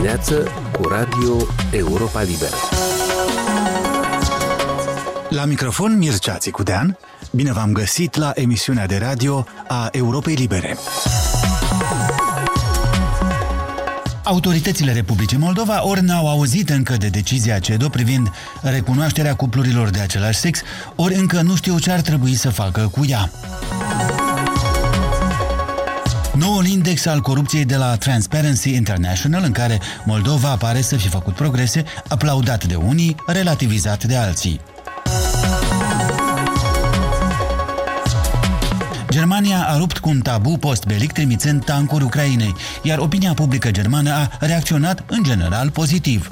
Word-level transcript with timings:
dimineață 0.00 0.50
cu 0.72 0.88
Radio 0.88 1.46
Europa 1.70 2.22
Liberă. 2.22 2.54
La 5.28 5.44
microfon 5.44 5.98
Mircea 5.98 6.36
Țicudean, 6.36 6.98
bine 7.30 7.52
v-am 7.52 7.72
găsit 7.72 8.16
la 8.16 8.32
emisiunea 8.34 8.86
de 8.86 8.96
radio 8.96 9.46
a 9.68 9.88
Europei 9.92 10.34
Libere. 10.34 10.76
Autoritățile 14.24 14.92
Republicii 14.92 15.38
Moldova 15.38 15.86
ori 15.86 16.00
n-au 16.00 16.28
auzit 16.28 16.70
încă 16.70 16.96
de 16.96 17.08
decizia 17.08 17.58
CEDO 17.58 17.88
privind 17.88 18.30
recunoașterea 18.62 19.34
cuplurilor 19.34 19.88
de 19.88 20.00
același 20.00 20.38
sex, 20.38 20.60
ori 20.94 21.14
încă 21.14 21.40
nu 21.40 21.56
știu 21.56 21.78
ce 21.78 21.90
ar 21.90 22.00
trebui 22.00 22.34
să 22.34 22.50
facă 22.50 22.88
cu 22.92 23.04
ea. 23.08 23.30
Noul 26.36 26.66
index 26.66 27.06
al 27.06 27.20
corupției 27.20 27.64
de 27.64 27.76
la 27.76 27.96
Transparency 27.96 28.74
International, 28.74 29.42
în 29.44 29.52
care 29.52 29.80
Moldova 30.04 30.56
pare 30.56 30.80
să 30.80 30.96
fi 30.96 31.08
făcut 31.08 31.34
progrese, 31.34 31.84
aplaudat 32.08 32.64
de 32.64 32.74
unii, 32.74 33.16
relativizat 33.26 34.04
de 34.04 34.16
alții. 34.16 34.60
Germania 39.10 39.66
a 39.68 39.76
rupt 39.76 39.98
cu 39.98 40.08
un 40.08 40.20
tabu 40.20 40.56
post-belic 40.56 41.12
trimițând 41.12 41.64
tancuri 41.64 42.04
Ucrainei, 42.04 42.54
iar 42.82 42.98
opinia 42.98 43.34
publică 43.34 43.70
germană 43.70 44.10
a 44.12 44.30
reacționat 44.40 45.04
în 45.06 45.22
general 45.22 45.70
pozitiv. 45.70 46.30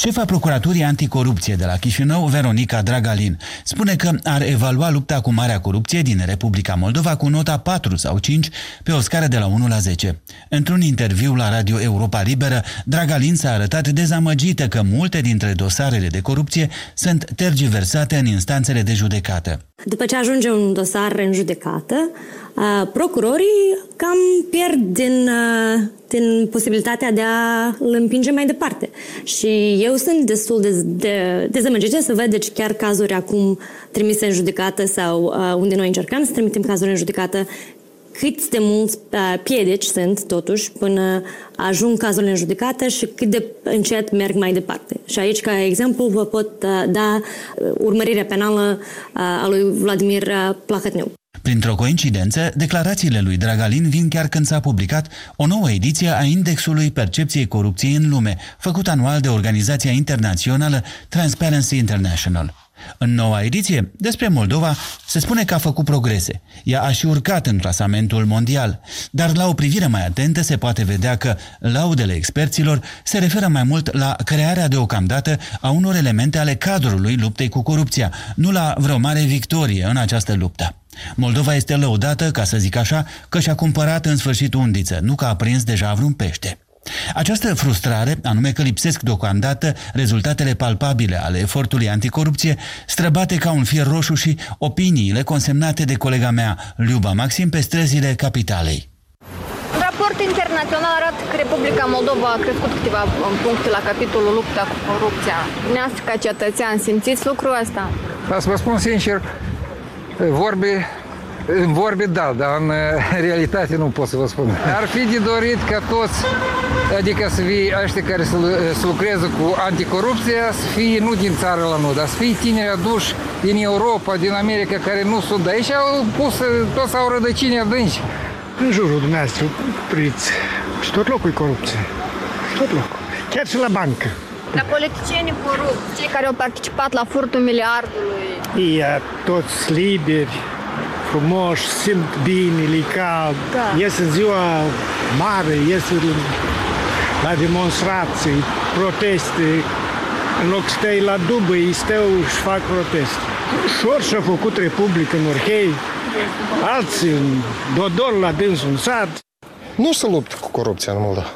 Șefa 0.00 0.24
Procuraturii 0.24 0.84
Anticorupție 0.84 1.54
de 1.54 1.64
la 1.64 1.76
Chișinău, 1.76 2.26
Veronica 2.26 2.82
Dragalin, 2.82 3.38
spune 3.64 3.96
că 3.96 4.10
ar 4.24 4.42
evalua 4.42 4.90
lupta 4.90 5.20
cu 5.20 5.32
marea 5.32 5.60
corupție 5.60 6.02
din 6.02 6.22
Republica 6.24 6.74
Moldova 6.74 7.16
cu 7.16 7.28
nota 7.28 7.58
4 7.58 7.96
sau 7.96 8.18
5 8.18 8.48
pe 8.82 8.92
o 8.92 9.00
scară 9.00 9.26
de 9.26 9.38
la 9.38 9.46
1 9.46 9.68
la 9.68 9.78
10. 9.78 10.22
Într-un 10.48 10.80
interviu 10.80 11.34
la 11.34 11.50
Radio 11.50 11.80
Europa 11.80 12.22
Liberă, 12.22 12.64
Dragalin 12.84 13.36
s-a 13.36 13.52
arătat 13.52 13.88
dezamăgită 13.88 14.68
că 14.68 14.82
multe 14.82 15.20
dintre 15.20 15.52
dosarele 15.52 16.06
de 16.06 16.20
corupție 16.20 16.68
sunt 16.94 17.30
tergiversate 17.34 18.16
în 18.16 18.26
instanțele 18.26 18.82
de 18.82 18.94
judecată. 18.94 19.69
După 19.84 20.04
ce 20.04 20.16
ajunge 20.16 20.50
un 20.50 20.72
dosar 20.72 21.22
în 21.26 21.32
judecată, 21.32 22.10
procurorii 22.92 23.78
cam 23.96 24.18
pierd 24.50 24.94
din, 24.94 25.30
din 26.08 26.48
posibilitatea 26.50 27.12
de 27.12 27.20
a 27.20 27.66
îl 27.78 27.94
împinge 27.94 28.30
mai 28.30 28.46
departe. 28.46 28.90
Și 29.22 29.78
eu 29.82 29.94
sunt 29.94 30.26
destul 30.26 30.60
de, 30.60 30.70
de 30.84 31.48
dezamăgită 31.50 32.00
să 32.00 32.14
văd 32.14 32.24
deci 32.24 32.50
chiar 32.50 32.72
cazuri 32.72 33.12
acum 33.12 33.58
trimise 33.90 34.26
în 34.26 34.32
judecată 34.32 34.86
sau 34.86 35.34
unde 35.58 35.74
noi 35.74 35.86
încercăm 35.86 36.24
să 36.24 36.32
trimitem 36.32 36.62
cazuri 36.62 36.90
în 36.90 36.96
judecată 36.96 37.46
cât 38.18 38.48
de 38.48 38.58
mulți 38.60 38.98
piedici 39.42 39.84
sunt, 39.84 40.26
totuși, 40.26 40.70
până 40.70 41.22
ajung 41.56 41.98
cazurile 41.98 42.30
în 42.30 42.36
judecată 42.36 42.88
și 42.88 43.06
cât 43.06 43.30
de 43.30 43.44
încet 43.62 44.12
merg 44.12 44.34
mai 44.34 44.52
departe. 44.52 45.00
Și 45.06 45.18
aici, 45.18 45.40
ca 45.40 45.62
exemplu, 45.62 46.06
vă 46.06 46.24
pot 46.24 46.64
da 46.88 47.20
urmărirea 47.78 48.24
penală 48.24 48.80
a 49.12 49.46
lui 49.48 49.62
Vladimir 49.72 50.32
Plahătneu. 50.66 51.12
Printr-o 51.42 51.74
coincidență, 51.74 52.52
declarațiile 52.56 53.20
lui 53.20 53.36
Dragalin 53.36 53.88
vin 53.88 54.08
chiar 54.08 54.28
când 54.28 54.46
s-a 54.46 54.60
publicat 54.60 55.08
o 55.36 55.46
nouă 55.46 55.70
ediție 55.70 56.18
a 56.18 56.22
Indexului 56.22 56.90
Percepției 56.90 57.46
Corupției 57.46 57.94
în 57.94 58.08
Lume, 58.08 58.36
făcut 58.58 58.88
anual 58.88 59.20
de 59.20 59.28
organizația 59.28 59.90
internațională 59.90 60.84
Transparency 61.08 61.76
International. 61.76 62.54
În 62.98 63.14
noua 63.14 63.42
ediție, 63.42 63.90
despre 63.96 64.28
Moldova, 64.28 64.76
se 65.06 65.18
spune 65.18 65.44
că 65.44 65.54
a 65.54 65.58
făcut 65.58 65.84
progrese. 65.84 66.40
Ea 66.64 66.82
a 66.82 66.92
și 66.92 67.06
urcat 67.06 67.46
în 67.46 67.58
clasamentul 67.58 68.24
mondial, 68.24 68.80
dar 69.10 69.36
la 69.36 69.46
o 69.46 69.52
privire 69.52 69.86
mai 69.86 70.06
atentă 70.06 70.42
se 70.42 70.56
poate 70.56 70.84
vedea 70.84 71.16
că 71.16 71.36
laudele 71.58 72.12
experților 72.12 72.82
se 73.04 73.18
referă 73.18 73.48
mai 73.48 73.62
mult 73.62 73.92
la 73.92 74.16
crearea 74.24 74.68
deocamdată 74.68 75.38
a 75.60 75.70
unor 75.70 75.94
elemente 75.94 76.38
ale 76.38 76.54
cadrului 76.54 77.16
luptei 77.16 77.48
cu 77.48 77.62
corupția, 77.62 78.12
nu 78.34 78.50
la 78.50 78.74
vreo 78.78 78.98
mare 78.98 79.20
victorie 79.20 79.84
în 79.84 79.96
această 79.96 80.34
luptă. 80.34 80.74
Moldova 81.14 81.54
este 81.54 81.76
lăudată, 81.76 82.30
ca 82.30 82.44
să 82.44 82.56
zic 82.56 82.76
așa, 82.76 83.06
că 83.28 83.40
și-a 83.40 83.54
cumpărat 83.54 84.06
în 84.06 84.16
sfârșit 84.16 84.54
undiță, 84.54 84.98
nu 85.02 85.14
că 85.14 85.24
a 85.24 85.36
prins 85.36 85.64
deja 85.64 85.94
vreun 85.94 86.12
pește. 86.12 86.58
Această 87.14 87.54
frustrare, 87.54 88.18
anume 88.22 88.50
că 88.52 88.62
lipsesc 88.62 89.00
deocamdată 89.00 89.74
rezultatele 89.92 90.54
palpabile 90.54 91.20
ale 91.24 91.38
efortului 91.38 91.88
anticorupție, 91.88 92.56
străbate 92.86 93.36
ca 93.36 93.50
un 93.50 93.64
fier 93.64 93.86
roșu 93.86 94.14
și 94.14 94.38
opiniile 94.58 95.22
consemnate 95.22 95.84
de 95.84 95.94
colega 95.94 96.30
mea, 96.30 96.58
Liuba 96.76 97.12
Maxim, 97.12 97.48
pe 97.48 97.60
străzile 97.60 98.14
capitalei. 98.14 98.88
Raport 99.80 100.20
internațional 100.28 100.92
arată 101.00 101.22
că 101.30 101.36
Republica 101.36 101.84
Moldova 101.96 102.28
a 102.32 102.42
crescut 102.44 102.72
câteva 102.76 103.02
puncte 103.44 103.68
la 103.76 103.80
capitolul 103.90 104.34
lupta 104.34 104.62
cu 104.70 104.76
corupția. 104.90 105.38
Neastră 105.74 106.02
ca 106.08 106.16
cetățean, 106.26 106.78
simțiți 106.86 107.26
lucrul 107.26 107.54
ăsta? 107.62 107.90
Da, 108.28 108.36
să 108.40 108.48
vă 108.48 108.56
spun 108.56 108.78
sincer, 108.78 109.18
vorbe 110.42 110.86
în 111.56 111.72
vorbe 111.72 112.04
da, 112.04 112.34
dar 112.36 112.56
în 112.60 112.72
realitate 113.20 113.76
nu 113.76 113.84
pot 113.84 114.08
să 114.08 114.16
vă 114.16 114.26
spun. 114.26 114.58
Ar 114.80 114.86
fi 114.86 114.98
de 114.98 115.18
dorit 115.18 115.58
ca 115.70 115.80
toți, 115.88 116.24
adică 116.98 117.28
să 117.30 117.40
fie 117.40 117.76
ăștia 117.84 118.02
care 118.02 118.24
să, 118.24 118.36
să 118.80 118.86
lucreze 118.86 119.26
cu 119.38 119.56
anticorupția, 119.68 120.52
să 120.52 120.66
fie 120.76 120.98
nu 121.00 121.14
din 121.14 121.32
țară 121.38 121.60
la 121.60 121.78
noi, 121.82 121.94
dar 121.94 122.06
să 122.06 122.16
fie 122.16 122.34
tineri 122.40 122.68
aduși 122.68 123.14
din 123.42 123.56
Europa, 123.56 124.16
din 124.16 124.32
America, 124.32 124.76
care 124.84 125.02
nu 125.02 125.20
sunt 125.20 125.44
de 125.44 125.50
aici, 125.50 125.70
au 125.72 126.04
pus, 126.16 126.34
toți 126.74 126.96
au 126.96 127.08
rădăcini 127.08 127.60
adânci. 127.60 128.00
În 128.60 128.70
jurul 128.70 129.00
dumneavoastră, 129.00 129.44
priți, 129.90 130.30
și 130.80 130.90
tot 130.90 131.08
locul 131.08 131.30
e 131.30 131.32
corupție. 131.32 131.78
Tot 132.58 132.72
locul. 132.72 132.98
Chiar 133.30 133.46
și 133.46 133.56
la 133.56 133.68
bancă. 133.70 134.06
Dar 134.54 134.66
politicienii 134.70 135.34
corupți, 135.46 136.00
cei 136.00 136.08
care 136.14 136.26
au 136.26 136.32
participat 136.32 136.92
la 136.92 137.04
furtul 137.08 137.40
miliardului. 137.40 138.26
Ei, 138.56 138.84
toți 139.24 139.72
liberi, 139.72 140.36
frumoși, 141.10 141.66
simt 141.68 142.10
bine, 142.22 142.62
li 142.74 142.84
cald, 142.94 143.36
da. 143.52 143.66
ies 143.82 143.98
în 143.98 144.10
ziua 144.10 144.44
mare, 145.18 145.54
ies 145.68 145.82
la 147.24 147.34
demonstrații, 147.34 148.40
proteste, 148.78 149.48
în 150.42 150.50
loc 150.50 150.64
să 150.68 150.74
stai 150.78 151.00
la 151.00 151.16
dubă, 151.28 151.54
ei 151.56 151.72
stau 151.72 152.06
și 152.32 152.40
fac 152.48 152.60
proteste. 152.60 153.24
Ușor 153.64 154.02
și-a 154.02 154.20
făcut 154.20 154.56
Republică 154.56 155.16
în 155.16 155.26
Orhei, 155.26 155.70
alții 156.76 157.10
în 157.10 157.26
Dodor 157.76 158.12
la 158.20 158.32
dânsul 158.32 158.68
în 158.68 158.76
sat. 158.76 159.08
Nu 159.74 159.92
se 159.92 160.06
luptă 160.10 160.36
cu 160.40 160.50
corupția 160.50 160.92
în 160.92 160.98
Moldova 161.00 161.32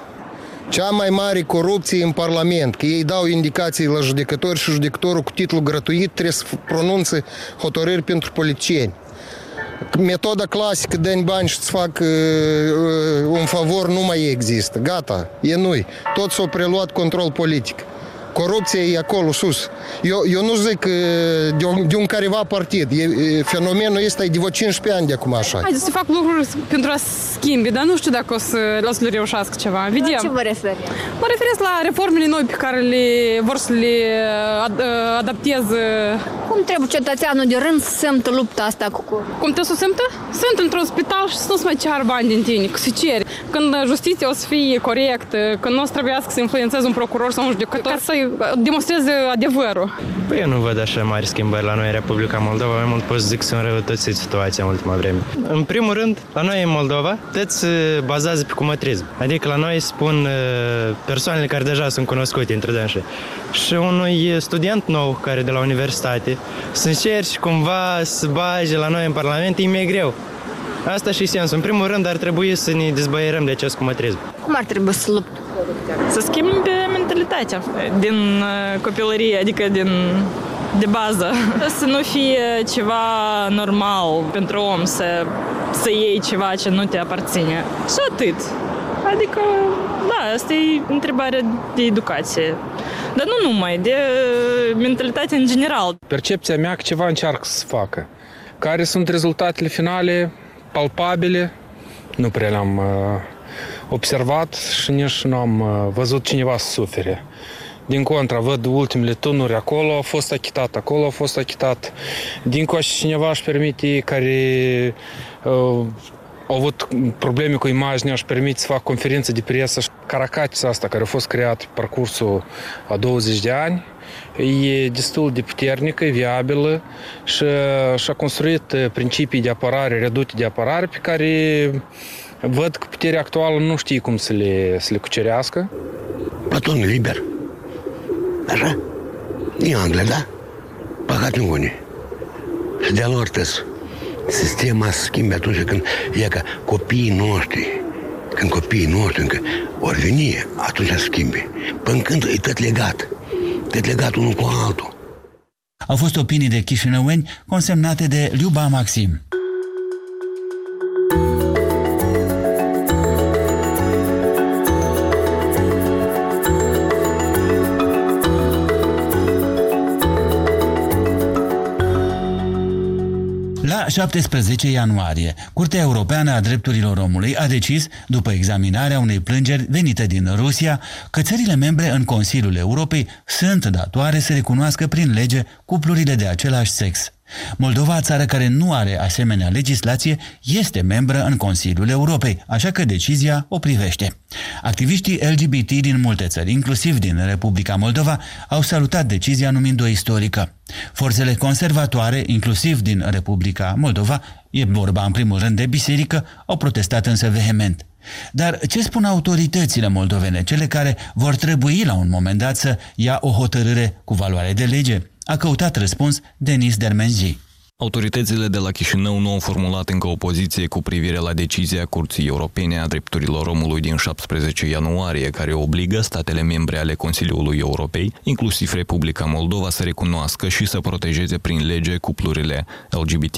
cea 0.69 0.91
mai 0.91 1.09
mare 1.09 1.43
corupție 1.43 2.05
în 2.05 2.13
Parlament, 2.13 2.75
că 2.75 2.87
ei 2.87 3.05
dau 3.05 3.27
indicații 3.27 3.87
la 3.87 4.01
judecători 4.01 4.59
și 4.59 4.71
judecătorul 4.71 5.23
cu 5.23 5.31
titlu 5.31 5.61
gratuit 5.61 6.11
trebuie 6.11 6.33
să 6.33 6.45
pronunțe 6.67 7.25
hotărâri 7.59 8.03
pentru 8.03 8.33
politicieni. 8.33 8.95
Metoda 9.99 10.45
clasică 10.45 10.97
de 10.97 11.21
bani 11.25 11.49
și 11.49 11.59
să 11.59 11.71
fac 11.71 11.99
uh, 12.01 12.07
uh, 12.07 13.27
un 13.29 13.45
favor 13.45 13.89
nu 13.89 14.01
mai 14.01 14.31
există. 14.31 14.79
Gata, 14.79 15.29
e 15.41 15.55
nu 15.55 15.75
Tot 16.15 16.31
s-a 16.31 16.47
preluat 16.47 16.91
control 16.91 17.33
politic. 17.33 17.79
Corupția 18.35 18.81
e 18.81 18.99
acolo 18.99 19.33
sus. 19.33 19.71
Eu, 20.03 20.19
eu 20.31 20.45
nu 20.45 20.55
zic 20.55 20.87
de 21.59 21.65
un, 21.65 21.89
de 21.89 21.97
un 21.97 22.07
careva 22.07 22.41
partid. 22.49 22.89
E, 22.91 23.43
fenomenul 23.43 23.99
este 24.01 24.27
de 24.27 24.39
vreo 24.39 24.51
15 24.51 24.99
ani 24.99 25.07
de 25.07 25.13
acum 25.13 25.35
așa. 25.35 25.59
Hai 25.63 25.73
să 25.75 25.91
fac 25.91 26.05
lucruri 26.07 26.49
pentru 26.69 26.91
a 26.91 26.97
schimbi, 27.33 27.71
dar 27.71 27.85
nu 27.85 27.97
știu 27.97 28.11
dacă 28.11 28.35
o 28.35 28.39
să, 28.39 28.59
o 28.89 28.93
să 28.93 29.05
le 29.05 29.09
reușească 29.09 29.55
ceva. 29.59 29.87
Vedem. 29.91 30.11
La 30.11 30.17
ce 30.17 30.29
vă 30.29 30.41
referi? 30.41 30.77
Mă 31.21 31.27
referesc 31.29 31.61
la 31.61 31.81
reformele 31.83 32.27
noi 32.27 32.45
pe 32.47 32.53
care 32.53 32.81
le 32.81 33.05
vor 33.43 33.57
să 33.57 33.73
le 33.73 33.95
ad, 34.65 34.83
adapteze. 35.19 35.83
Cum 36.49 36.65
trebuie 36.65 36.89
cetățeanul 36.89 37.45
de 37.47 37.57
rând 37.67 37.83
să 37.83 37.91
simtă 37.99 38.31
lupta 38.31 38.63
asta 38.63 38.87
cu 38.93 39.01
corupția? 39.11 39.35
Cum 39.43 39.51
trebuie 39.53 39.77
să 39.77 39.85
simtă? 39.85 40.03
Sunt 40.43 40.57
într-un 40.65 40.85
spital 40.85 41.29
și 41.29 41.37
să 41.37 41.47
nu-ți 41.49 41.65
mai 41.65 41.77
ceară 41.81 42.03
bani 42.07 42.29
din 42.29 42.43
tine, 42.43 42.67
că 42.67 42.79
se 42.79 42.91
ceri. 42.91 43.25
Când 43.51 43.75
justiția 43.87 44.29
o 44.29 44.33
să 44.33 44.47
fie 44.47 44.79
corectă, 44.79 45.39
când 45.61 45.75
nu 45.75 45.83
o 45.83 45.85
să 45.85 45.93
trebuiască 45.93 46.31
să 46.31 46.41
influențeze 46.41 46.87
un 46.87 46.93
procuror 46.93 47.33
sau 47.33 47.45
un 47.45 47.51
judecător, 47.51 47.93
ca 47.93 47.99
să 48.05 48.13
demonstreze 48.57 49.11
adevărul. 49.33 49.99
Păi 50.29 50.39
eu 50.41 50.49
nu 50.49 50.57
văd 50.57 50.81
așa 50.81 51.03
mari 51.03 51.27
schimbări 51.27 51.65
la 51.65 51.75
noi 51.75 51.87
în 51.87 51.93
Republica 51.93 52.39
Moldova, 52.39 52.75
mai 52.75 52.85
mult 52.87 53.03
pot 53.03 53.21
să 53.21 53.27
zic 53.27 53.39
că 53.39 53.45
s-a 53.45 53.57
înrăutățit 53.57 54.17
situația 54.17 54.65
în 54.65 54.71
ultima 54.71 54.95
vreme. 54.95 55.19
În 55.49 55.63
primul 55.63 55.95
rând, 55.95 56.19
la 56.33 56.43
noi 56.43 56.63
în 56.63 56.69
Moldova, 56.71 57.19
toți 57.33 57.59
se 57.59 58.03
bazează 58.05 58.45
pe 58.45 58.53
cumătrism. 58.53 59.05
Adică 59.19 59.49
la 59.49 59.57
noi 59.57 59.81
spun 59.81 60.15
uh, 60.15 60.97
persoanele 61.07 61.47
care 61.47 61.65
deja 61.65 61.89
sunt 61.89 62.07
cunoscute 62.07 62.55
între 62.55 62.73
dânsi. 62.73 62.99
Și 63.53 63.75
unui 63.75 64.37
student 64.39 64.83
nou 64.87 65.19
care 65.23 65.43
de 65.43 65.51
la 65.51 65.59
universitate 65.59 66.39
să 66.73 66.89
încerci 66.89 67.39
cumva 67.39 68.01
să 68.03 68.27
bage 68.27 68.77
la 68.77 68.89
noi 68.89 69.07
în 69.07 69.13
Parlament, 69.13 69.59
e 69.59 69.69
mai 69.69 69.85
greu. 69.85 70.15
Asta 70.87 71.11
și 71.11 71.27
sensul. 71.27 71.57
În 71.57 71.63
primul 71.63 71.87
rând 71.87 72.07
ar 72.07 72.17
trebui 72.17 72.55
să 72.55 72.73
ne 72.73 72.91
dezbăierăm 72.95 73.45
de 73.45 73.51
acest 73.51 73.77
cumătrism. 73.77 74.19
Cum 74.43 74.55
ar 74.57 74.65
trebui 74.65 74.95
să 74.95 75.11
luptăm? 75.11 75.44
Să 76.11 76.21
schimbe 76.21 76.71
mentalitatea 76.93 77.63
din 77.99 78.43
copilărie, 78.83 79.39
adică 79.41 79.69
din 79.69 79.89
de 80.79 80.87
bază. 80.87 81.31
Să 81.79 81.85
nu 81.85 82.03
fie 82.03 82.63
ceva 82.73 83.03
normal 83.49 84.23
pentru 84.33 84.61
om 84.61 84.85
să, 84.85 85.27
să 85.73 85.91
iei 85.91 86.21
ceva 86.21 86.55
ce 86.55 86.69
nu 86.69 86.85
te 86.85 86.99
aparține. 86.99 87.65
Și 87.89 87.97
atât. 88.11 88.35
Adică, 89.15 89.41
da, 90.09 90.33
asta 90.35 90.53
e 90.53 90.83
întrebarea 90.89 91.41
de 91.75 91.83
educație. 91.83 92.55
Dar 93.17 93.27
nu 93.27 93.51
numai, 93.51 93.79
de 93.79 93.95
mentalitate 94.77 95.37
în 95.37 95.47
general. 95.47 95.97
Percepția 96.07 96.57
mea 96.57 96.75
că 96.75 96.83
ceva 96.83 97.07
încearcă 97.07 97.45
să 97.45 97.67
facă. 97.67 98.07
Care 98.59 98.85
sunt 98.85 99.09
rezultatele 99.09 99.69
finale 99.69 100.33
palpabile? 100.73 101.53
Nu 102.17 102.29
prea 102.29 102.49
le-am 102.49 102.77
uh, 102.77 102.85
observat 103.89 104.55
și 104.55 104.91
nici 104.91 105.25
nu 105.25 105.37
am 105.37 105.61
uh, 105.61 105.93
văzut 105.93 106.25
cineva 106.25 106.57
să 106.57 106.71
sufere. 106.71 107.25
Din 107.87 108.03
contra, 108.03 108.39
văd 108.39 108.65
ultimele 108.65 109.15
tunuri 109.15 109.55
acolo, 109.55 109.99
a 109.99 110.01
fost 110.01 110.33
achitat, 110.33 110.77
acolo 110.77 111.07
a 111.07 111.11
fost 111.11 111.39
achitat. 111.39 111.93
Din 112.43 112.65
coace 112.65 112.89
cineva 112.89 113.31
își 113.31 113.43
permite 113.43 113.99
care 113.99 114.95
uh, 115.45 115.87
au 116.47 116.57
avut 116.57 116.89
probleme 117.19 117.55
cu 117.55 117.69
imaginea, 117.69 118.13
își 118.13 118.25
permite 118.25 118.59
să 118.59 118.67
fac 118.67 118.83
conferință 118.83 119.33
de 119.33 119.41
presă. 119.41 119.81
Caracatis 120.07 120.63
asta, 120.63 120.89
care 120.89 121.03
a 121.03 121.07
fost 121.07 121.27
creat 121.27 121.59
pe 121.59 121.69
parcursul 121.75 122.45
a 122.89 122.97
20 122.97 123.41
de 123.41 123.51
ani, 123.51 123.85
e 124.63 124.89
destul 124.89 125.33
de 125.33 125.41
puternică, 125.41 126.05
viabilă 126.05 126.83
și 127.25 127.45
și-a 127.97 128.15
construit 128.15 128.75
principii 128.93 129.41
de 129.41 129.51
apărare, 129.51 129.99
redute 129.99 130.33
de 130.37 130.45
apărare, 130.45 130.87
pe 130.87 130.99
care 130.99 131.71
văd 132.47 132.77
că 132.77 132.87
puterea 132.91 133.21
actuală 133.21 133.59
nu 133.59 133.77
știe 133.77 133.99
cum 133.99 134.17
să 134.17 134.33
le, 134.33 134.79
să 134.79 134.89
le 134.91 134.99
cucerească. 134.99 135.71
Platon 136.49 136.77
e 136.77 136.85
liber. 136.85 137.23
Așa? 138.49 138.79
E 139.59 139.75
Anglia, 139.75 140.05
da? 140.05 140.27
Păcat 141.07 141.37
în 141.37 141.49
unii. 141.49 141.73
Și 142.87 142.93
de-a 142.93 143.09
lor 143.09 143.29
sistema 144.29 144.91
se 144.91 145.05
schimbe 145.05 145.35
atunci 145.35 145.63
când 145.63 145.83
e 146.13 146.29
ca 146.29 146.43
copiii 146.65 147.11
noștri, 147.11 147.81
când 148.35 148.51
copiii 148.51 148.87
noștri 148.87 149.23
încă 149.23 149.41
ori 149.81 150.01
veni, 150.01 150.47
atunci 150.57 150.89
se 150.89 150.97
schimbe. 150.97 151.49
Până 151.83 152.03
când 152.03 152.23
e 152.23 152.37
tot 152.41 152.59
legat, 152.59 153.09
tot 153.71 153.87
legat 153.87 154.15
unul 154.15 154.33
cu 154.33 154.51
altul. 154.67 154.97
Au 155.87 155.97
fost 155.97 156.17
opinii 156.17 156.49
de 156.49 156.61
chișinăueni 156.61 157.31
consemnate 157.47 158.07
de 158.07 158.31
Liuba 158.33 158.67
Maxim. 158.67 159.21
La 173.85 173.91
17 173.91 174.71
ianuarie, 174.71 175.35
Curtea 175.53 175.81
Europeană 175.81 176.33
a 176.33 176.41
Drepturilor 176.41 176.97
Omului 176.97 177.37
a 177.37 177.47
decis, 177.47 177.87
după 178.07 178.31
examinarea 178.33 178.99
unei 178.99 179.21
plângeri 179.21 179.67
venite 179.69 180.07
din 180.07 180.33
Rusia, 180.37 180.81
că 181.11 181.23
țările 181.23 181.55
membre 181.55 181.91
în 181.91 182.05
Consiliul 182.05 182.57
Europei 182.57 183.09
sunt 183.27 183.67
datoare 183.67 184.19
să 184.19 184.33
recunoască 184.33 184.87
prin 184.87 185.13
lege 185.13 185.43
cuplurile 185.65 186.15
de 186.15 186.27
același 186.27 186.71
sex. 186.71 187.13
Moldova, 187.57 188.01
țară 188.01 188.25
care 188.25 188.49
nu 188.49 188.73
are 188.73 189.01
asemenea 189.01 189.49
legislație, 189.49 190.17
este 190.43 190.81
membră 190.81 191.25
în 191.25 191.37
Consiliul 191.37 191.89
Europei, 191.89 192.45
așa 192.47 192.71
că 192.71 192.85
decizia 192.85 193.47
o 193.49 193.59
privește. 193.59 194.17
Activiștii 194.63 195.19
LGBT 195.23 195.73
din 195.73 196.01
multe 196.01 196.27
țări, 196.27 196.53
inclusiv 196.53 196.99
din 196.99 197.21
Republica 197.27 197.77
Moldova, 197.77 198.21
au 198.49 198.63
salutat 198.63 199.07
decizia 199.07 199.51
numind-o 199.51 199.87
istorică. 199.87 200.53
Forțele 200.93 201.35
conservatoare, 201.35 202.23
inclusiv 202.27 202.81
din 202.81 203.05
Republica 203.11 203.75
Moldova, 203.77 204.23
e 204.51 204.65
vorba 204.65 205.05
în 205.05 205.13
primul 205.13 205.39
rând 205.39 205.57
de 205.57 205.67
biserică, 205.67 206.27
au 206.47 206.57
protestat 206.57 207.07
însă 207.07 207.29
vehement. 207.29 207.87
Dar 208.33 208.59
ce 208.69 208.83
spun 208.83 209.05
autoritățile 209.05 209.89
moldovene, 209.89 210.43
cele 210.43 210.67
care 210.67 210.97
vor 211.15 211.35
trebui 211.37 211.83
la 211.85 211.95
un 211.95 212.09
moment 212.09 212.39
dat 212.39 212.57
să 212.57 212.79
ia 212.95 213.19
o 213.21 213.31
hotărâre 213.31 214.01
cu 214.05 214.15
valoare 214.15 214.53
de 214.53 214.65
lege? 214.65 215.03
A 215.25 215.37
căutat 215.37 215.77
răspuns 215.77 216.21
Denis 216.37 216.77
Dermenzi. 216.77 217.39
Autoritățile 217.77 218.49
de 218.49 218.59
la 218.59 218.71
Chișinău 218.71 219.19
nu 219.19 219.33
au 219.33 219.39
formulat 219.39 219.89
încă 219.89 220.07
o 220.07 220.17
poziție 220.17 220.67
cu 220.67 220.83
privire 220.83 221.17
la 221.17 221.33
decizia 221.33 221.85
Curții 221.85 222.27
Europene 222.27 222.79
a 222.79 222.87
Drepturilor 222.87 223.47
Omului 223.47 223.81
din 223.81 223.97
17 223.97 224.67
ianuarie, 224.67 225.31
care 225.31 225.53
obligă 225.53 226.01
statele 226.01 226.43
membre 226.43 226.79
ale 226.79 226.95
Consiliului 226.95 227.59
Europei, 227.59 228.13
inclusiv 228.23 228.73
Republica 228.73 229.25
Moldova, 229.25 229.71
să 229.71 229.83
recunoască 229.83 230.49
și 230.49 230.67
să 230.67 230.81
protejeze 230.81 231.39
prin 231.39 231.67
lege 231.67 231.97
cuplurile 231.97 232.67
LGBT. 232.91 233.37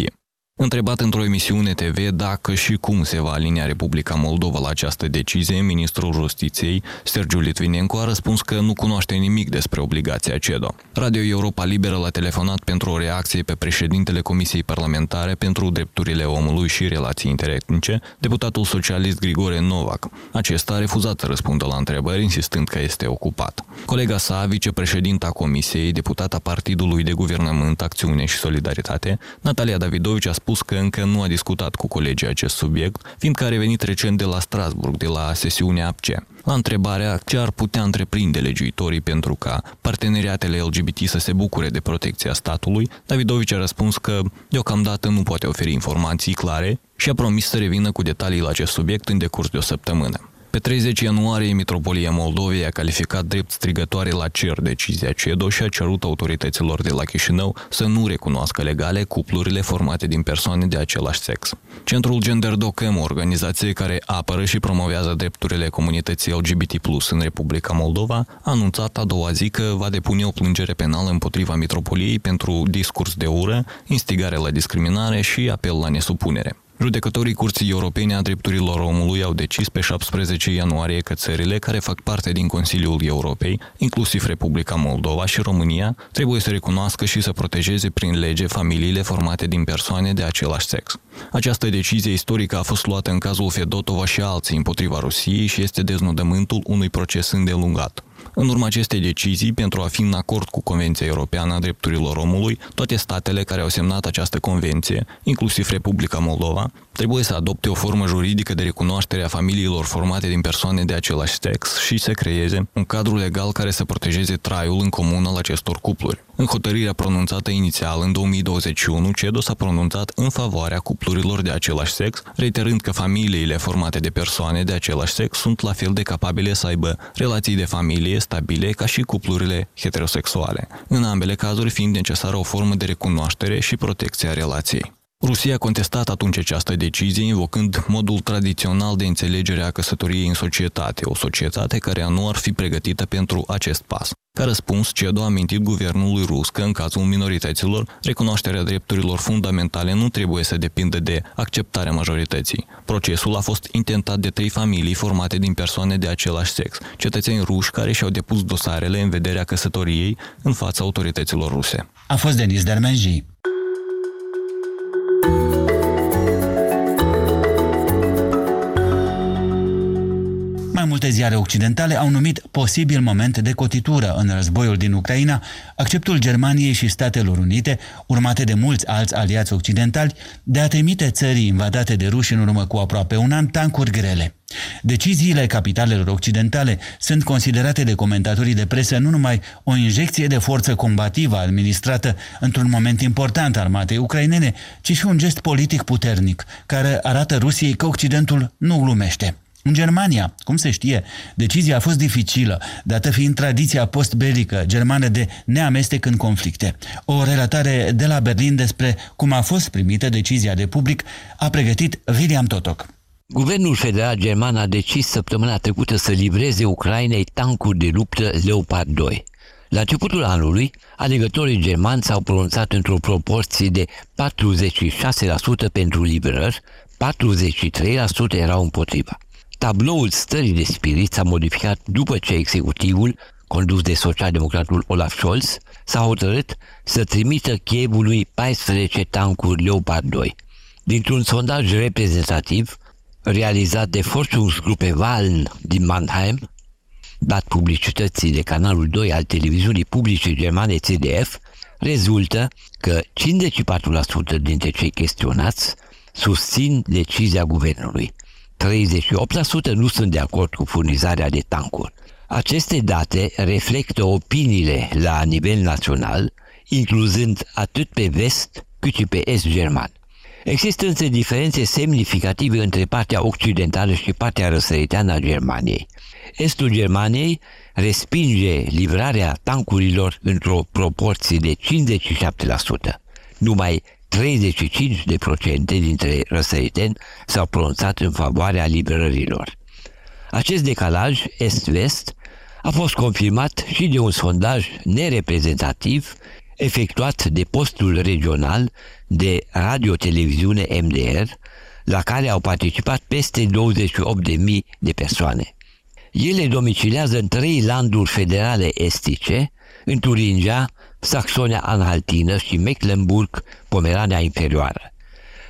Întrebat 0.58 1.00
într-o 1.00 1.24
emisiune 1.24 1.72
TV 1.72 2.08
dacă 2.08 2.54
și 2.54 2.74
cum 2.74 3.04
se 3.04 3.20
va 3.20 3.30
alinia 3.30 3.66
Republica 3.66 4.14
Moldova 4.14 4.58
la 4.58 4.68
această 4.68 5.08
decizie, 5.08 5.60
ministrul 5.60 6.12
Justiției, 6.12 6.82
Sergiu 7.04 7.40
Litvinenko, 7.40 7.98
a 7.98 8.04
răspuns 8.04 8.42
că 8.42 8.60
nu 8.60 8.72
cunoaște 8.72 9.14
nimic 9.14 9.50
despre 9.50 9.80
obligația 9.80 10.38
CEDO. 10.38 10.74
Radio 10.92 11.22
Europa 11.22 11.64
Liberă 11.64 11.96
l-a 11.96 12.08
telefonat 12.08 12.60
pentru 12.60 12.90
o 12.90 12.98
reacție 12.98 13.42
pe 13.42 13.54
președintele 13.54 14.20
Comisiei 14.20 14.62
Parlamentare 14.62 15.34
pentru 15.34 15.70
Drepturile 15.70 16.24
Omului 16.24 16.68
și 16.68 16.88
Relații 16.88 17.30
Interetnice, 17.30 18.00
deputatul 18.18 18.64
socialist 18.64 19.18
Grigore 19.18 19.60
Novak. 19.60 20.08
Acesta 20.32 20.74
a 20.74 20.78
refuzat 20.78 21.20
să 21.20 21.26
răspundă 21.26 21.66
la 21.66 21.76
întrebări, 21.76 22.22
insistând 22.22 22.68
că 22.68 22.78
este 22.80 23.06
ocupat. 23.06 23.64
Colega 23.84 24.18
sa, 24.18 24.44
vicepreședinta 24.48 25.28
Comisiei, 25.28 25.92
deputata 25.92 26.38
Partidului 26.38 27.02
de 27.02 27.12
Guvernământ, 27.12 27.82
Acțiune 27.82 28.24
și 28.24 28.36
Solidaritate, 28.36 29.18
Natalia 29.40 29.76
Davidovici 29.76 30.26
a 30.26 30.32
spus 30.46 30.62
că 30.62 30.74
încă 30.74 31.04
nu 31.04 31.22
a 31.22 31.26
discutat 31.26 31.74
cu 31.74 31.88
colegii 31.88 32.26
acest 32.26 32.56
subiect, 32.56 33.16
fiindcă 33.18 33.44
a 33.44 33.48
revenit 33.48 33.82
recent 33.82 34.18
de 34.18 34.24
la 34.24 34.40
Strasburg, 34.40 34.96
de 34.96 35.06
la 35.06 35.32
sesiunea 35.34 35.86
APCE. 35.86 36.26
La 36.44 36.52
întrebarea 36.52 37.20
ce 37.24 37.38
ar 37.38 37.50
putea 37.50 37.82
întreprinde 37.82 38.38
legiuitorii 38.38 39.00
pentru 39.00 39.34
ca 39.34 39.62
parteneriatele 39.80 40.58
LGBT 40.58 40.98
să 40.98 41.18
se 41.18 41.32
bucure 41.32 41.68
de 41.68 41.80
protecția 41.80 42.32
statului, 42.32 42.90
Davidovici 43.06 43.52
a 43.52 43.56
răspuns 43.56 43.96
că 43.96 44.20
deocamdată 44.48 45.08
nu 45.08 45.22
poate 45.22 45.46
oferi 45.46 45.72
informații 45.72 46.32
clare 46.32 46.80
și 46.96 47.10
a 47.10 47.14
promis 47.14 47.46
să 47.46 47.56
revină 47.56 47.92
cu 47.92 48.02
detalii 48.02 48.40
la 48.40 48.48
acest 48.48 48.72
subiect 48.72 49.08
în 49.08 49.18
decurs 49.18 49.48
de 49.48 49.56
o 49.56 49.60
săptămână. 49.60 50.30
Pe 50.56 50.62
30 50.62 51.00
ianuarie, 51.00 51.52
Mitropolia 51.52 52.10
Moldovei 52.10 52.66
a 52.66 52.68
calificat 52.68 53.24
drept 53.24 53.50
strigătoare 53.50 54.10
la 54.10 54.28
cer 54.28 54.60
decizia 54.60 55.12
CEDO 55.12 55.48
și 55.48 55.62
a 55.62 55.68
cerut 55.68 56.02
autorităților 56.02 56.82
de 56.82 56.90
la 56.90 57.04
Chișinău 57.04 57.56
să 57.70 57.86
nu 57.86 58.06
recunoască 58.06 58.62
legale 58.62 59.02
cuplurile 59.02 59.60
formate 59.60 60.06
din 60.06 60.22
persoane 60.22 60.66
de 60.66 60.76
același 60.76 61.20
sex. 61.20 61.52
Centrul 61.84 62.20
Gender 62.20 62.52
Docem, 62.54 62.96
o 62.96 63.02
organizație 63.02 63.72
care 63.72 64.02
apără 64.06 64.44
și 64.44 64.60
promovează 64.60 65.14
drepturile 65.14 65.68
comunității 65.68 66.32
LGBT+, 66.32 66.72
în 67.10 67.20
Republica 67.20 67.72
Moldova, 67.72 68.24
a 68.42 68.50
anunțat 68.50 68.96
a 68.96 69.04
doua 69.04 69.32
zi 69.32 69.48
că 69.50 69.72
va 69.76 69.90
depune 69.90 70.24
o 70.24 70.30
plângere 70.30 70.72
penală 70.72 71.10
împotriva 71.10 71.54
Mitropoliei 71.54 72.18
pentru 72.18 72.62
discurs 72.68 73.14
de 73.14 73.26
ură, 73.26 73.64
instigare 73.86 74.36
la 74.36 74.50
discriminare 74.50 75.20
și 75.20 75.50
apel 75.50 75.78
la 75.78 75.88
nesupunere. 75.88 76.56
Judecătorii 76.80 77.34
Curții 77.34 77.70
Europene 77.70 78.14
a 78.14 78.22
Drepturilor 78.22 78.80
Omului 78.80 79.22
au 79.22 79.34
decis 79.34 79.68
pe 79.68 79.80
17 79.80 80.50
ianuarie 80.50 81.00
că 81.00 81.14
țările 81.14 81.58
care 81.58 81.78
fac 81.78 82.00
parte 82.00 82.32
din 82.32 82.46
Consiliul 82.46 83.00
Europei, 83.04 83.60
inclusiv 83.76 84.26
Republica 84.26 84.74
Moldova 84.74 85.26
și 85.26 85.40
România, 85.40 85.96
trebuie 86.12 86.40
să 86.40 86.50
recunoască 86.50 87.04
și 87.04 87.20
să 87.20 87.32
protejeze 87.32 87.90
prin 87.90 88.18
lege 88.18 88.46
familiile 88.46 89.02
formate 89.02 89.46
din 89.46 89.64
persoane 89.64 90.12
de 90.12 90.22
același 90.22 90.66
sex. 90.66 90.98
Această 91.32 91.68
decizie 91.68 92.12
istorică 92.12 92.58
a 92.58 92.62
fost 92.62 92.86
luată 92.86 93.10
în 93.10 93.18
cazul 93.18 93.50
Fedotova 93.50 94.06
și 94.06 94.20
alții 94.20 94.56
împotriva 94.56 94.98
Rusiei 94.98 95.46
și 95.46 95.62
este 95.62 95.82
deznodământul 95.82 96.60
unui 96.64 96.88
proces 96.88 97.30
îndelungat. 97.30 98.04
În 98.34 98.48
urma 98.48 98.66
acestei 98.66 99.00
decizii, 99.00 99.52
pentru 99.52 99.80
a 99.80 99.86
fi 99.86 100.02
în 100.02 100.12
acord 100.12 100.48
cu 100.48 100.62
Convenția 100.62 101.06
Europeană 101.06 101.54
a 101.54 101.58
Drepturilor 101.58 102.16
Omului, 102.16 102.58
toate 102.74 102.96
statele 102.96 103.44
care 103.44 103.60
au 103.60 103.68
semnat 103.68 104.06
această 104.06 104.38
convenție, 104.38 105.06
inclusiv 105.22 105.70
Republica 105.70 106.18
Moldova, 106.18 106.70
trebuie 106.92 107.24
să 107.24 107.34
adopte 107.34 107.68
o 107.68 107.74
formă 107.74 108.06
juridică 108.06 108.54
de 108.54 108.62
recunoaștere 108.62 109.22
a 109.24 109.28
familiilor 109.28 109.84
formate 109.84 110.28
din 110.28 110.40
persoane 110.40 110.84
de 110.84 110.94
același 110.94 111.36
sex 111.40 111.78
și 111.78 111.98
să 111.98 112.12
creeze 112.12 112.68
un 112.72 112.84
cadru 112.84 113.16
legal 113.16 113.52
care 113.52 113.70
să 113.70 113.84
protejeze 113.84 114.36
traiul 114.36 114.80
în 114.82 114.88
comun 114.88 115.24
al 115.24 115.36
acestor 115.36 115.78
cupluri. 115.80 116.24
În 116.38 116.46
hotărârea 116.46 116.92
pronunțată 116.92 117.50
inițial 117.50 118.00
în 118.02 118.12
2021, 118.12 119.10
CEDO 119.10 119.40
s-a 119.40 119.54
pronunțat 119.54 120.12
în 120.14 120.28
favoarea 120.28 120.78
cuplurilor 120.78 121.42
de 121.42 121.50
același 121.50 121.92
sex, 121.92 122.22
reiterând 122.34 122.80
că 122.80 122.92
familiile 122.92 123.56
formate 123.56 123.98
de 123.98 124.10
persoane 124.10 124.62
de 124.62 124.72
același 124.72 125.12
sex 125.12 125.38
sunt 125.38 125.60
la 125.60 125.72
fel 125.72 125.92
de 125.92 126.02
capabile 126.02 126.52
să 126.52 126.66
aibă 126.66 126.98
relații 127.14 127.54
de 127.54 127.64
familie 127.64 128.05
stabile 128.18 128.70
ca 128.70 128.86
și 128.86 129.02
cuplurile 129.02 129.68
heterosexuale, 129.76 130.68
în 130.88 131.04
ambele 131.04 131.34
cazuri 131.34 131.70
fiind 131.70 131.94
necesară 131.94 132.36
o 132.36 132.42
formă 132.42 132.74
de 132.74 132.84
recunoaștere 132.84 133.60
și 133.60 133.76
protecție 133.76 134.28
a 134.28 134.32
relației. 134.32 134.92
Rusia 135.24 135.54
a 135.54 135.58
contestat 135.58 136.08
atunci 136.08 136.38
această 136.38 136.76
decizie, 136.76 137.24
invocând 137.24 137.84
modul 137.86 138.18
tradițional 138.18 138.96
de 138.96 139.06
înțelegere 139.06 139.62
a 139.62 139.70
căsătoriei 139.70 140.26
în 140.26 140.34
societate, 140.34 141.02
o 141.04 141.14
societate 141.14 141.78
care 141.78 142.08
nu 142.08 142.28
ar 142.28 142.36
fi 142.36 142.52
pregătită 142.52 143.06
pentru 143.06 143.44
acest 143.48 143.82
pas. 143.82 144.10
Ca 144.38 144.44
răspuns, 144.44 144.90
CEDO 144.92 145.22
a 145.22 145.24
amintit 145.24 145.58
guvernului 145.62 146.24
rus 146.24 146.50
că 146.50 146.62
în 146.62 146.72
cazul 146.72 147.02
minorităților, 147.02 147.98
recunoașterea 148.02 148.62
drepturilor 148.62 149.18
fundamentale 149.18 149.94
nu 149.94 150.08
trebuie 150.08 150.44
să 150.44 150.56
depindă 150.56 151.00
de 151.00 151.22
acceptarea 151.34 151.92
majorității. 151.92 152.66
Procesul 152.84 153.36
a 153.36 153.40
fost 153.40 153.68
intentat 153.72 154.18
de 154.18 154.28
trei 154.28 154.48
familii 154.48 154.94
formate 154.94 155.36
din 155.36 155.52
persoane 155.52 155.96
de 155.96 156.08
același 156.08 156.52
sex, 156.52 156.78
cetățeni 156.96 157.44
ruși 157.44 157.70
care 157.70 157.92
și-au 157.92 158.10
depus 158.10 158.44
dosarele 158.44 159.00
în 159.00 159.10
vederea 159.10 159.44
căsătoriei 159.44 160.16
în 160.42 160.52
fața 160.52 160.84
autorităților 160.84 161.52
ruse. 161.52 161.88
A 162.06 162.16
fost 162.16 162.36
Denis 162.36 162.64
Dermenji. 162.64 163.24
Thank 165.26 165.54
you. 165.56 165.65
Multe 170.96 171.14
ziare 171.14 171.36
occidentale 171.36 171.98
au 171.98 172.08
numit 172.08 172.42
posibil 172.50 173.00
moment 173.00 173.38
de 173.38 173.52
cotitură 173.52 174.14
în 174.18 174.30
războiul 174.34 174.76
din 174.76 174.92
Ucraina 174.92 175.42
acceptul 175.76 176.18
Germaniei 176.18 176.72
și 176.72 176.88
Statelor 176.88 177.38
Unite, 177.38 177.78
urmate 178.06 178.44
de 178.44 178.54
mulți 178.54 178.86
alți 178.86 179.14
aliați 179.14 179.52
occidentali, 179.52 180.14
de 180.42 180.60
a 180.60 180.68
trimite 180.68 181.10
țării 181.10 181.46
invadate 181.46 181.96
de 181.96 182.06
ruși 182.06 182.32
în 182.32 182.38
urmă 182.38 182.66
cu 182.66 182.76
aproape 182.76 183.16
un 183.16 183.32
an 183.32 183.46
tancuri 183.46 183.90
grele. 183.90 184.34
Deciziile 184.82 185.46
capitalelor 185.46 186.06
occidentale 186.06 186.78
sunt 186.98 187.24
considerate 187.24 187.84
de 187.84 187.94
comentatorii 187.94 188.54
de 188.54 188.66
presă 188.66 188.98
nu 188.98 189.10
numai 189.10 189.40
o 189.62 189.76
injecție 189.76 190.26
de 190.26 190.38
forță 190.38 190.74
combativă 190.74 191.36
administrată 191.36 192.16
într-un 192.40 192.68
moment 192.70 193.00
important 193.00 193.56
armatei 193.56 193.96
ucrainene, 193.96 194.54
ci 194.80 194.96
și 194.96 195.06
un 195.06 195.18
gest 195.18 195.40
politic 195.40 195.82
puternic, 195.82 196.44
care 196.66 196.98
arată 197.02 197.36
Rusiei 197.36 197.74
că 197.74 197.86
Occidentul 197.86 198.52
nu 198.56 198.78
glumește. 198.78 199.34
În 199.66 199.72
Germania, 199.72 200.34
cum 200.38 200.56
se 200.56 200.70
știe, 200.70 201.04
decizia 201.34 201.76
a 201.76 201.80
fost 201.80 201.98
dificilă, 201.98 202.62
dată 202.84 203.10
fiind 203.10 203.34
tradiția 203.34 203.86
postbelică 203.86 204.62
germană 204.66 205.08
de 205.08 205.28
neamestec 205.44 206.04
în 206.04 206.16
conflicte. 206.16 206.76
O 207.04 207.24
relatare 207.24 207.92
de 207.94 208.06
la 208.06 208.20
Berlin 208.20 208.56
despre 208.56 208.96
cum 209.16 209.32
a 209.32 209.40
fost 209.40 209.68
primită 209.68 210.08
decizia 210.08 210.54
de 210.54 210.66
public 210.66 211.02
a 211.36 211.50
pregătit 211.50 211.98
William 212.18 212.44
Totok. 212.44 212.86
Guvernul 213.26 213.74
federal 213.74 214.16
german 214.16 214.56
a 214.56 214.66
decis 214.66 215.06
săptămâna 215.06 215.56
trecută 215.56 215.96
să 215.96 216.10
livreze 216.10 216.64
Ucrainei 216.64 217.24
tancuri 217.24 217.78
de 217.78 217.90
luptă 217.92 218.30
Leopard 218.44 218.88
2. 218.88 219.24
La 219.68 219.80
începutul 219.80 220.24
anului, 220.24 220.70
alegătorii 220.96 221.60
germani 221.60 222.02
s-au 222.02 222.20
pronunțat 222.20 222.72
într-o 222.72 222.96
proporție 222.96 223.68
de 223.68 223.84
46% 223.84 223.88
pentru 225.72 226.02
liberări, 226.02 226.60
43% 226.96 228.38
erau 228.38 228.62
împotriva. 228.62 229.18
Tabloul 229.58 230.10
stării 230.10 230.52
de 230.52 230.64
spirit 230.64 231.12
s-a 231.12 231.22
modificat 231.22 231.78
după 231.84 232.18
ce 232.18 232.32
executivul, 232.34 233.18
condus 233.46 233.82
de 233.82 233.94
socialdemocratul 233.94 234.84
Olaf 234.86 235.16
Scholz, 235.16 235.56
s-a 235.84 236.00
hotărât 236.00 236.56
să 236.84 237.04
trimită 237.04 237.56
Chievului 237.56 238.26
14 238.34 239.04
tancuri 239.04 239.62
Leopard 239.62 240.08
2. 240.08 240.34
Dintr-un 240.84 241.22
sondaj 241.22 241.72
reprezentativ, 241.72 242.76
realizat 243.22 243.88
de 243.88 244.02
Forschungsgruppe 244.02 244.92
Wahlen 244.92 245.50
din 245.60 245.84
Mannheim, 245.84 246.50
dat 247.18 247.44
publicității 247.44 248.32
de 248.32 248.42
canalul 248.42 248.88
2 248.88 249.12
al 249.12 249.22
televiziunii 249.22 249.84
publice 249.84 250.34
germane 250.34 250.76
CDF, 250.76 251.38
rezultă 251.78 252.48
că 252.78 253.00
54% 253.00 254.40
dintre 254.40 254.70
cei 254.70 254.90
chestionați 254.90 255.74
susțin 256.12 256.82
decizia 256.86 257.44
guvernului. 257.44 258.12
38% 259.70 259.72
nu 259.72 259.88
sunt 259.88 260.10
de 260.10 260.18
acord 260.18 260.54
cu 260.54 260.64
furnizarea 260.64 261.28
de 261.28 261.40
tancuri. 261.48 261.92
Aceste 262.26 262.78
date 262.80 263.32
reflectă 263.36 264.04
opiniile 264.04 264.88
la 264.92 265.22
nivel 265.22 265.58
național, 265.58 266.32
incluzând 266.68 267.48
atât 267.54 267.88
pe 267.88 268.08
vest 268.12 268.66
cât 268.78 268.94
și 268.94 269.06
pe 269.06 269.30
est 269.30 269.48
german. 269.48 269.90
Există 270.44 270.86
însă 270.86 271.08
diferențe 271.08 271.64
semnificative 271.64 272.62
între 272.62 272.84
partea 272.84 273.26
occidentală 273.26 273.92
și 273.92 274.12
partea 274.12 274.48
răsăriteană 274.48 275.12
a 275.12 275.18
Germaniei. 275.18 275.86
Estul 276.36 276.70
Germaniei 276.70 277.40
respinge 277.74 278.54
livrarea 278.58 279.38
tancurilor 279.42 280.18
într-o 280.22 280.60
proporție 280.72 281.38
de 281.38 281.54
57%. 281.54 282.94
Numai 283.38 283.82
35% 284.16 285.64
dintre 285.64 286.20
răsăriteni 286.28 286.96
s-au 287.26 287.46
pronunțat 287.46 287.98
în 287.98 288.10
favoarea 288.10 288.66
liberărilor. 288.66 289.56
Acest 290.30 290.64
decalaj 290.64 291.24
est-vest 291.38 292.14
a 292.62 292.70
fost 292.70 292.94
confirmat 292.94 293.64
și 293.72 293.86
de 293.86 293.98
un 293.98 294.10
sondaj 294.10 294.66
nereprezentativ 294.84 296.14
efectuat 296.56 297.24
de 297.24 297.44
postul 297.50 298.00
regional 298.02 298.72
de 299.06 299.38
radio-televiziune 299.50 300.66
MDR, 300.82 301.30
la 301.84 302.00
care 302.00 302.28
au 302.28 302.40
participat 302.40 303.00
peste 303.08 303.46
28.000 303.46 303.50
de 304.78 304.92
persoane. 304.92 305.54
Ele 306.12 306.46
domicilează 306.46 307.18
în 307.18 307.28
trei 307.28 307.60
landuri 307.60 308.10
federale 308.10 308.70
estice, 308.82 309.52
în 309.84 309.98
Turingia, 309.98 310.66
Saxonia-Anhaltină 311.06 312.36
și 312.36 312.56
Mecklenburg, 312.56 313.42
Pomerania 313.68 314.20
Inferioară. 314.20 314.92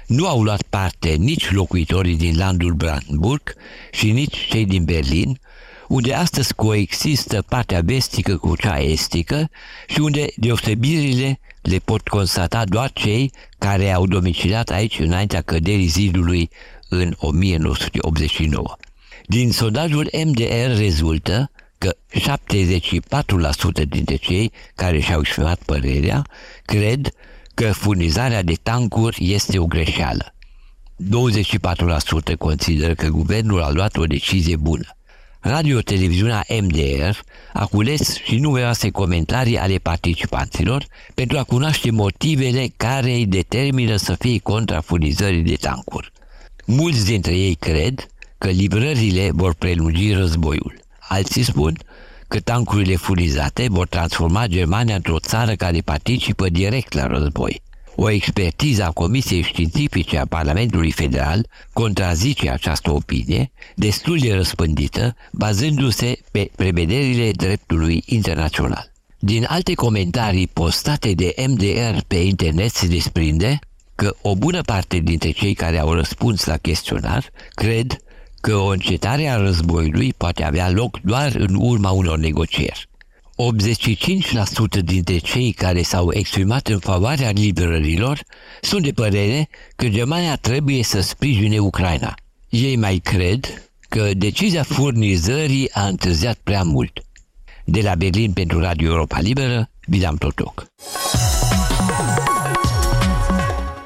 Nu 0.07 0.27
au 0.27 0.43
luat 0.43 0.63
parte 0.63 1.09
nici 1.09 1.53
locuitorii 1.53 2.17
din 2.17 2.39
landul 2.39 2.73
Brandenburg 2.73 3.55
și 3.93 4.11
nici 4.11 4.47
cei 4.49 4.65
din 4.65 4.85
Berlin, 4.85 5.41
unde 5.89 6.15
astăzi 6.15 6.55
coexistă 6.55 7.43
partea 7.49 7.81
vestică 7.81 8.37
cu 8.37 8.57
cea 8.57 8.79
estică 8.79 9.51
și 9.87 10.01
unde 10.01 10.27
deosebirile 10.37 11.41
le 11.63 11.79
pot 11.79 12.09
constata 12.09 12.65
doar 12.65 12.91
cei 12.93 13.33
care 13.59 13.93
au 13.93 14.07
domiciliat 14.07 14.71
aici 14.71 14.99
înaintea 14.99 15.43
căderii 15.43 15.87
zidului 15.87 16.51
în 16.89 17.15
1989. 17.19 18.77
Din 19.27 19.53
sondajul 19.53 20.11
MDR 20.25 20.77
rezultă 20.77 21.51
că 21.79 21.97
74% 23.83 23.89
dintre 23.89 24.17
cei 24.17 24.53
care 24.75 25.01
și-au 25.01 25.21
exprimat 25.21 25.63
părerea 25.63 26.27
cred 26.65 27.09
că 27.55 27.73
furnizarea 27.73 28.43
de 28.43 28.55
tancuri 28.63 29.33
este 29.33 29.59
o 29.59 29.67
greșeală. 29.67 30.35
24% 32.33 32.37
consideră 32.39 32.95
că 32.95 33.09
guvernul 33.09 33.63
a 33.63 33.71
luat 33.71 33.97
o 33.97 34.05
decizie 34.05 34.57
bună. 34.57 34.97
Radio-televiziunea 35.41 36.45
MDR 36.61 37.19
a 37.53 37.67
cules 37.67 38.23
și 38.23 38.37
numeroase 38.37 38.91
comentarii 38.91 39.59
ale 39.59 39.77
participanților 39.77 40.87
pentru 41.15 41.39
a 41.39 41.43
cunoaște 41.43 41.91
motivele 41.91 42.69
care 42.77 43.13
îi 43.13 43.27
determină 43.27 43.97
să 43.97 44.15
fie 44.19 44.39
contra 44.39 44.81
furnizării 44.81 45.43
de 45.43 45.55
tancuri. 45.55 46.13
Mulți 46.65 47.05
dintre 47.05 47.37
ei 47.37 47.55
cred 47.55 48.07
că 48.39 48.49
livrările 48.49 49.31
vor 49.33 49.55
prelungi 49.55 50.13
războiul. 50.13 50.86
Alții 51.09 51.43
spun 51.43 51.79
că 52.29 52.41
tancurile 52.41 52.97
furnizate 52.97 53.67
vor 53.71 53.87
transforma 53.87 54.47
Germania 54.47 54.95
într-o 54.95 55.19
țară 55.19 55.55
care 55.55 55.81
participă 55.81 56.49
direct 56.49 56.93
la 56.93 57.07
război. 57.07 57.63
O 57.99 58.11
expertiză 58.11 58.85
a 58.85 58.91
Comisiei 58.91 59.43
Științifice 59.43 60.19
a 60.19 60.27
Parlamentului 60.27 60.91
Federal 60.91 61.47
contrazice 61.73 62.51
această 62.51 62.91
opinie, 62.91 63.51
destul 63.75 64.19
de 64.19 64.35
răspândită, 64.35 65.17
bazându-se 65.33 66.19
pe 66.31 66.51
prevederile 66.57 67.31
dreptului 67.31 68.03
internațional. 68.07 68.93
Din 69.19 69.45
alte 69.49 69.75
comentarii 69.75 70.47
postate 70.47 71.13
de 71.13 71.35
MDR 71.47 71.99
pe 72.07 72.17
internet 72.17 72.71
se 72.71 72.87
desprinde 72.87 73.59
că 73.95 74.17
o 74.23 74.35
bună 74.35 74.61
parte 74.61 74.99
dintre 74.99 75.31
cei 75.31 75.55
care 75.55 75.79
au 75.79 75.93
răspuns 75.93 76.45
la 76.45 76.57
chestionar 76.57 77.31
cred 77.55 77.97
că 78.47 78.57
o 78.57 78.67
încetare 78.67 79.29
a 79.29 79.37
războiului 79.37 80.13
poate 80.17 80.43
avea 80.43 80.71
loc 80.71 81.01
doar 81.01 81.35
în 81.35 81.57
urma 81.59 81.91
unor 81.91 82.19
negocieri. 82.19 82.89
85% 84.79 84.85
dintre 84.85 85.19
cei 85.19 85.53
care 85.53 85.83
s-au 85.83 86.13
exprimat 86.13 86.69
în 86.69 86.79
favoarea 86.79 87.31
liberărilor 87.31 88.21
sunt 88.61 88.83
de 88.83 88.93
părere 88.93 89.49
că 89.77 89.89
Germania 89.89 90.37
trebuie 90.37 90.83
să 90.83 91.01
sprijine 91.01 91.59
Ucraina. 91.59 92.15
Ei 92.49 92.77
mai 92.77 93.01
cred 93.05 93.71
că 93.89 94.11
decizia 94.13 94.63
furnizării 94.63 95.73
a 95.73 95.87
întârziat 95.87 96.39
prea 96.43 96.63
mult. 96.63 97.05
De 97.65 97.81
la 97.81 97.95
Berlin 97.95 98.33
pentru 98.33 98.61
Radio 98.61 98.89
Europa 98.89 99.21
Liberă, 99.21 99.71
Vidam 99.87 100.17
Totoc. 100.17 100.67